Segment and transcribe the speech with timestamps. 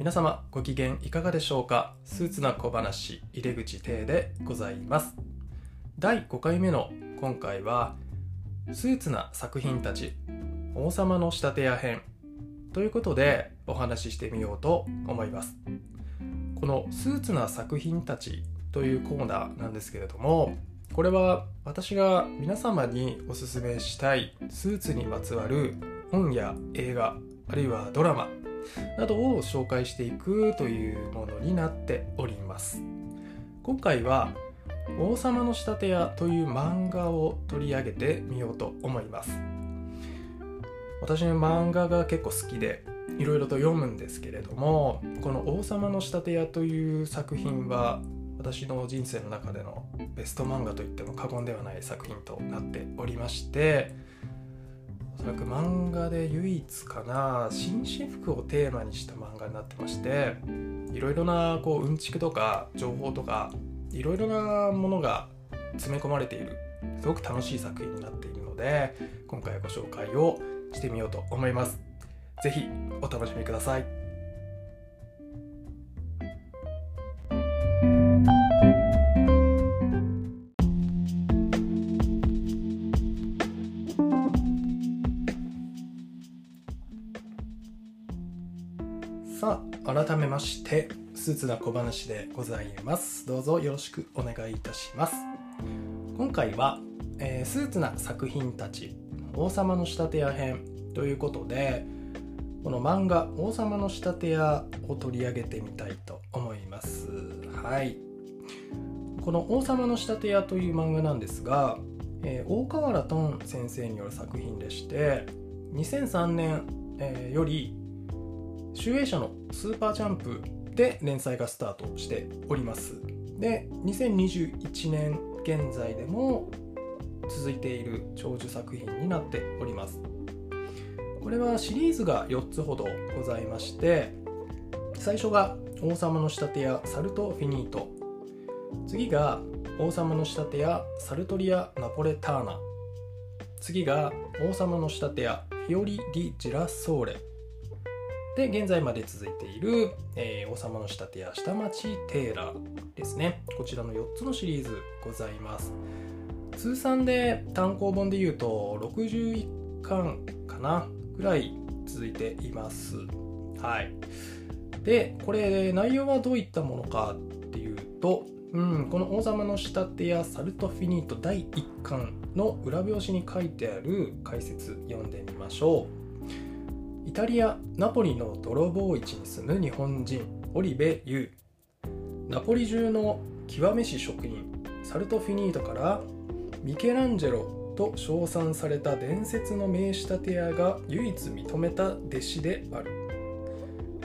[0.00, 1.92] 皆様ご機嫌いかがでしょうか？
[2.06, 5.14] スーツな小話入れ口亭でございます。
[5.98, 7.96] 第5回目の今回は
[8.72, 10.14] スーツな作品たち
[10.74, 12.00] 王様の仕立て屋編
[12.72, 15.54] ということでお話ししてみようと思います。
[16.58, 20.56] このスーツな作品たちというコーナーなんですけれども
[20.94, 25.74] これは私が皆様におすすめしたいスーツにまつわる
[26.10, 28.28] 本や映画あるいはドラマ
[28.98, 32.82] などを紹介していくというものになっております。
[33.62, 34.32] 今回は
[34.98, 39.30] 「王様の仕立て屋」という漫画を取り上げてみようと思います。
[41.02, 42.84] 私の漫画が結構好きで
[43.18, 48.02] いろいろと読むんですけれどもこの「王様の仕立て屋」という作品は
[48.38, 53.94] 私の人生の中でのベスト漫画といっても過言ではない作品となっておりまして
[55.20, 60.36] おそらく漫画で唯一かな紳士服をテーマにした漫画になってまして
[60.94, 63.52] いろいろなこううんちくとか情報とか
[63.92, 65.28] いろいろなものが
[65.72, 66.56] 詰め込まれている
[67.02, 68.96] すごく楽しい作品になっているので
[69.26, 70.40] 今回ご紹介を
[70.72, 71.78] してみようと思います。
[72.42, 72.70] 是非
[73.02, 73.99] お楽しみください。
[90.70, 93.26] てスーツな小話でございます。
[93.26, 95.16] どうぞよろしくお願いいたします。
[96.16, 96.78] 今回は、
[97.18, 98.96] えー、スーツな作品たち
[99.34, 101.84] 王様の仕立て屋編ということで
[102.62, 107.08] この漫画「王様の仕立て屋」を取り上げてみたいと思います。
[107.64, 107.96] はい。
[109.24, 111.78] この「王様の仕立て屋」という漫画なんですが、
[112.22, 115.26] えー、大河原トン先生による作品でして
[115.72, 116.62] 2003年、
[117.00, 117.74] えー、より
[118.72, 120.40] 集英社のスーパージャンプ
[120.80, 122.94] で連載がスタートしております。
[123.38, 126.50] で2021年現在でも
[127.28, 130.00] 続いている長寿作品になっております。
[131.22, 134.14] これはシリーズが4つほどございまして
[134.94, 137.86] 最初が王様の仕立て屋サルト・フィニート。
[138.86, 139.42] 次が
[139.78, 142.58] 王様の仕立て屋サルトリア・ナポレターナ。
[143.60, 144.10] 次が
[144.48, 147.29] 王様の仕立て屋フィオリ・ディ・ジラソーレ。
[148.36, 153.42] で現在まで続いている、えー、王様の仕立てや下町テーラーですね。
[153.56, 154.70] こちらの4つのシリーズ
[155.02, 155.72] ございます。
[156.56, 160.86] 通算で単行本でいうと61巻かな
[161.16, 161.52] ぐらい
[161.86, 162.96] 続いています。
[163.60, 163.92] はい。
[164.84, 175.99] でこれ内容はどういったものかっていうとうん、この王様の仕立てやサルトフィニート第1巻の裏表紙に書いてある解説読んでみましょう。
[177.10, 180.22] イタリア・ナポリの泥棒市に住む日本人
[180.54, 181.32] オリベ・ユ。
[181.82, 184.44] ーナポリ中の極めし職人
[184.84, 186.00] サルト・フィニートから
[186.62, 192.92] ミケランジェロと称賛された伝説の名仕立て屋が唯一認めた弟子である。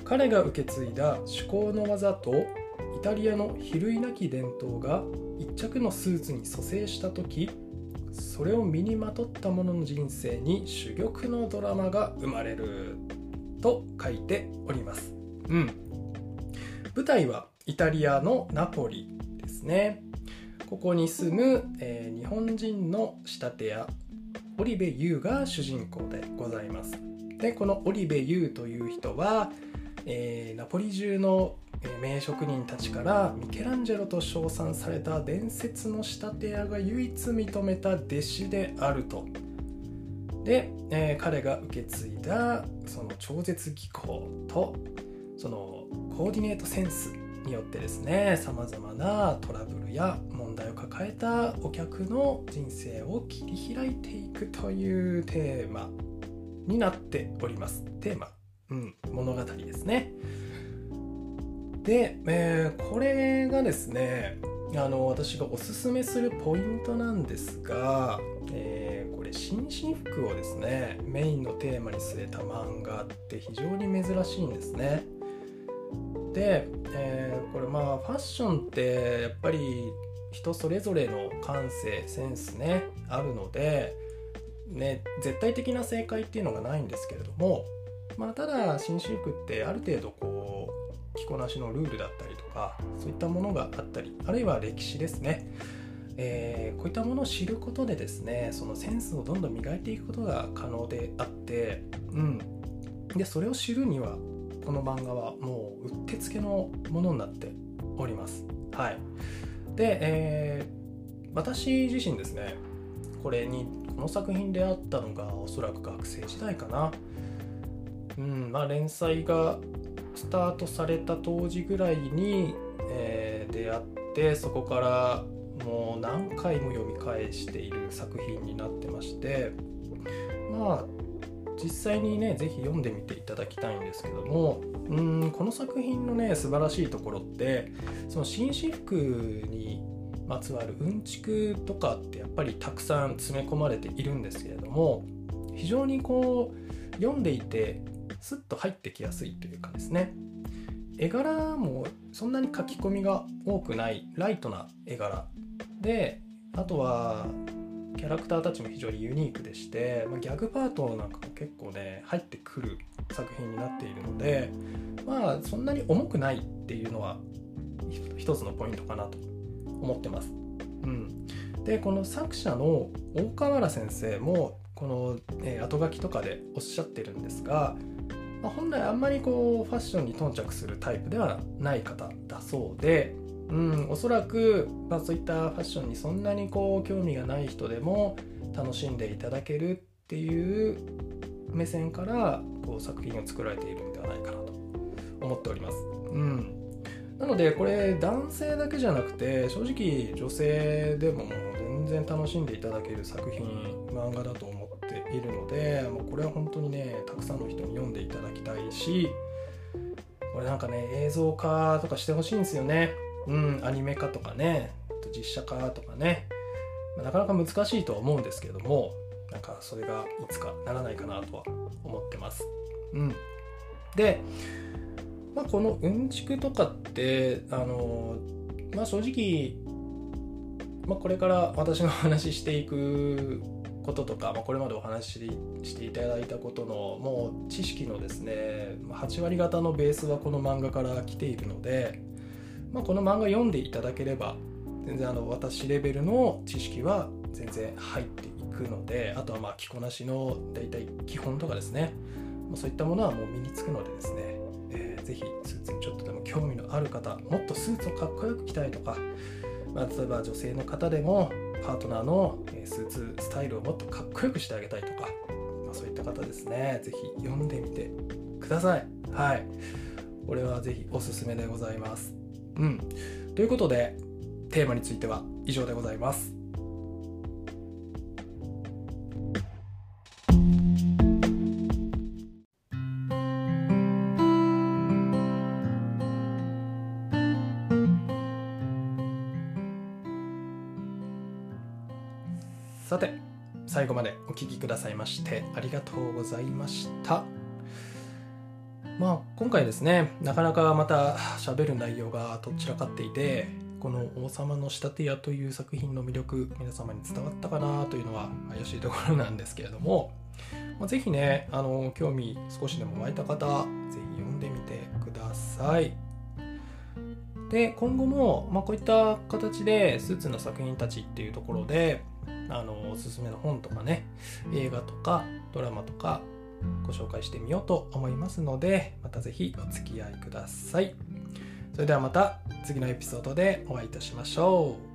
[0.03, 2.45] 彼が受け継いだ趣向の技とイ
[3.03, 5.03] タリアの比類なき伝統が
[5.37, 7.51] 一着のスーツに蘇生した時
[8.15, 12.94] それを身にまとった者の人生に珠玉のドラマが生まれる。
[13.65, 15.11] と書いております。
[15.49, 15.71] うん。
[16.95, 19.09] 舞台はイタリアのナポリ
[19.41, 20.03] ですね。
[20.69, 23.87] ここに住む、えー、日本人の仕立て屋
[24.59, 26.91] オリベ・ユーが主人公でございます。
[27.39, 29.49] でこのオリベ・ユーという人は、
[30.05, 31.55] えー、ナポリ中の
[31.99, 39.25] 名職人たちからミケランジェロと称賛された伝説の仕立て屋が唯一認めた弟子であると。
[40.45, 44.75] で、えー、彼が受け継いだその超絶技巧と
[45.37, 45.85] その
[46.15, 47.11] コーディネートセンス
[47.45, 55.89] によってですねさまざまなトラブルや問題を抱えたお客の人生を切り開いていくというテーマ
[56.67, 57.83] になっております。
[57.99, 58.29] テーマ、
[58.69, 60.13] うん、物語ですね。
[61.83, 64.39] で、えー、これがですね
[64.75, 68.19] あの私がおすすめするポイントなんですが、
[68.51, 68.74] え、
[69.35, 75.03] 紳士服をですねメインのテーマに据えた漫画って非常に珍しいんですね。
[76.33, 79.59] で、えー、これまあファッションってやっぱり
[80.31, 83.95] 人それぞれの感性センスねあるので、
[84.67, 87.63] ね、絶対的な正解っていうのがないんですけれども、
[88.17, 90.69] まあ、ただ紳士服ってある程度こ
[91.13, 95.49] う着こなしのルールだったりとかそういったものがあったりあるいは歴史ですね、
[96.17, 102.39] えー、こういったものを知ることでですねそのセンスをどんどん磨いていくことが可能であって、うん、
[103.15, 104.17] でそれを知るには
[104.65, 107.51] この漫画はもううってつけのものになって
[107.97, 108.45] おります。
[108.71, 108.97] はい。
[109.75, 112.55] で、えー、私自身ですね
[113.21, 116.91] これにこの作品であったのがおそらく学生時代かな。
[118.17, 119.59] うんまあ連載が
[120.15, 122.55] スタートされた当時ぐらいに、
[122.89, 123.81] えー、出会っ
[124.15, 125.25] てそこから
[125.65, 129.51] もう何回も読み返している作品になってまして
[130.51, 130.85] まあ
[131.61, 137.71] 実際にね是非読んでみていただきたいんですけどもうんこの作品のね素晴らしいところって
[138.09, 139.81] その紳士服に
[140.27, 145.05] まつわるうんちくとかってやっぱりたくさん詰め込まれているんですけれども
[145.55, 147.81] 非常にこう読んでいて
[148.21, 150.13] スッと入ってきやすいというかですね。
[150.97, 155.27] 絵柄もそんなに書き込みが多くないライトな絵柄
[155.85, 156.19] で
[156.57, 157.27] あとは
[157.95, 162.77] キャラクターたちも非常にユニークでして、まあ、ギャグパートなんかも結構ね入ってくる
[163.11, 164.49] 作品になっているので
[165.05, 167.17] まあそんなに重くないっていうのは
[168.17, 169.17] 一つのポイントかなと
[169.81, 170.29] 思ってます。
[170.83, 171.27] うん、
[171.63, 177.75] でこの作者の大河原先生もこの、え、後書きとかでおっしゃってるんですが、
[178.41, 183.15] まあ、本来あんまりこうファッションに頓着するタイプではない方だそうで
[183.49, 188.15] うん、おそらく、まあ、そういったファッションにそんなにこう興味がない人でも
[188.55, 190.77] 楽しんでいただけるっていう
[191.51, 194.53] 目線からこう作品を作られているんではないかなと
[195.21, 195.77] 思っております。
[196.11, 196.55] うん、
[197.19, 201.25] なのでこれ男性だけじゃなくて正直女性でも
[201.85, 203.45] 全然楽しんでいただける作品
[203.91, 209.09] 漫画だと思っているのでもうこれは本当にねたくさんの人に読んでいただきたいし
[210.33, 213.04] これなんかね映像化とかしてほしいんですよね。
[213.27, 214.71] うん、アニメ化とかね
[215.15, 216.27] 実写化とかね、
[217.03, 218.91] なかなか難しいとは思うんですけども
[219.31, 221.43] なんかそれがいつかならないかなとは
[221.83, 222.43] 思ってます。
[222.93, 223.15] うん、
[223.95, 224.21] で、
[225.35, 228.15] まあ、このうんちくとかってあの
[228.75, 229.55] まあ正直、
[230.87, 233.41] まあ、これから私の話していく
[233.83, 242.01] こととか、まあ、これまでお話ししていただいたことのもう知識のですね8割方のベースはこの漫画から来ているので
[242.75, 244.35] まあ、この漫画読んでいただければ
[244.85, 251.93] 全然あの私レベルの知識は全然入っていくのであとはまあ着こなしの大体基本とかですね。
[252.53, 254.39] そういったものはもう身につくのでですね、
[254.69, 258.97] えー、ぜひスーツにちょっとでも興味のある方もっとスーツをかっこよく着たいとか、
[259.73, 261.31] まあ、例えば女性の方でも
[261.65, 265.09] パートナーのスーツスタイルをもっとかっこよくしてあげたいとか、
[265.65, 266.81] まあ、そういった方ですね。
[266.83, 267.89] ぜひ読んでみて
[268.39, 268.87] ください。
[269.11, 269.47] はい。
[270.27, 272.24] これはぜひおすすめでございます。
[272.57, 272.79] うん。
[273.35, 273.97] ということで、
[274.51, 276.35] テーマについては以上でございます。
[292.85, 293.15] さて
[293.65, 297.25] 最後までお聴きくださいましてありがとうございました。
[298.99, 303.47] まあ今回ですねなかなかまた喋る内容がとっちらかっていて
[303.79, 310.11] この「王様の仕立て屋」という作品の魅力皆様に伝わったかなというのは怪しいところなんですけれども、
[310.79, 313.45] まあ、ぜひねあの興味少しでも湧いた方ぜ
[314.15, 315.95] ひ読んでみてください。
[317.51, 322.01] で今後も、まあ、こういった形でスーツの作品たちっていうところで
[322.49, 324.05] あのおすすめの本とかね
[324.53, 325.23] 映画とか
[325.53, 326.21] ドラマとか
[326.85, 330.95] ご紹介してみようと思いますのでまた是非お付き合いください。
[331.73, 334.94] それではまた次のエピソードでお会いいたしましょう。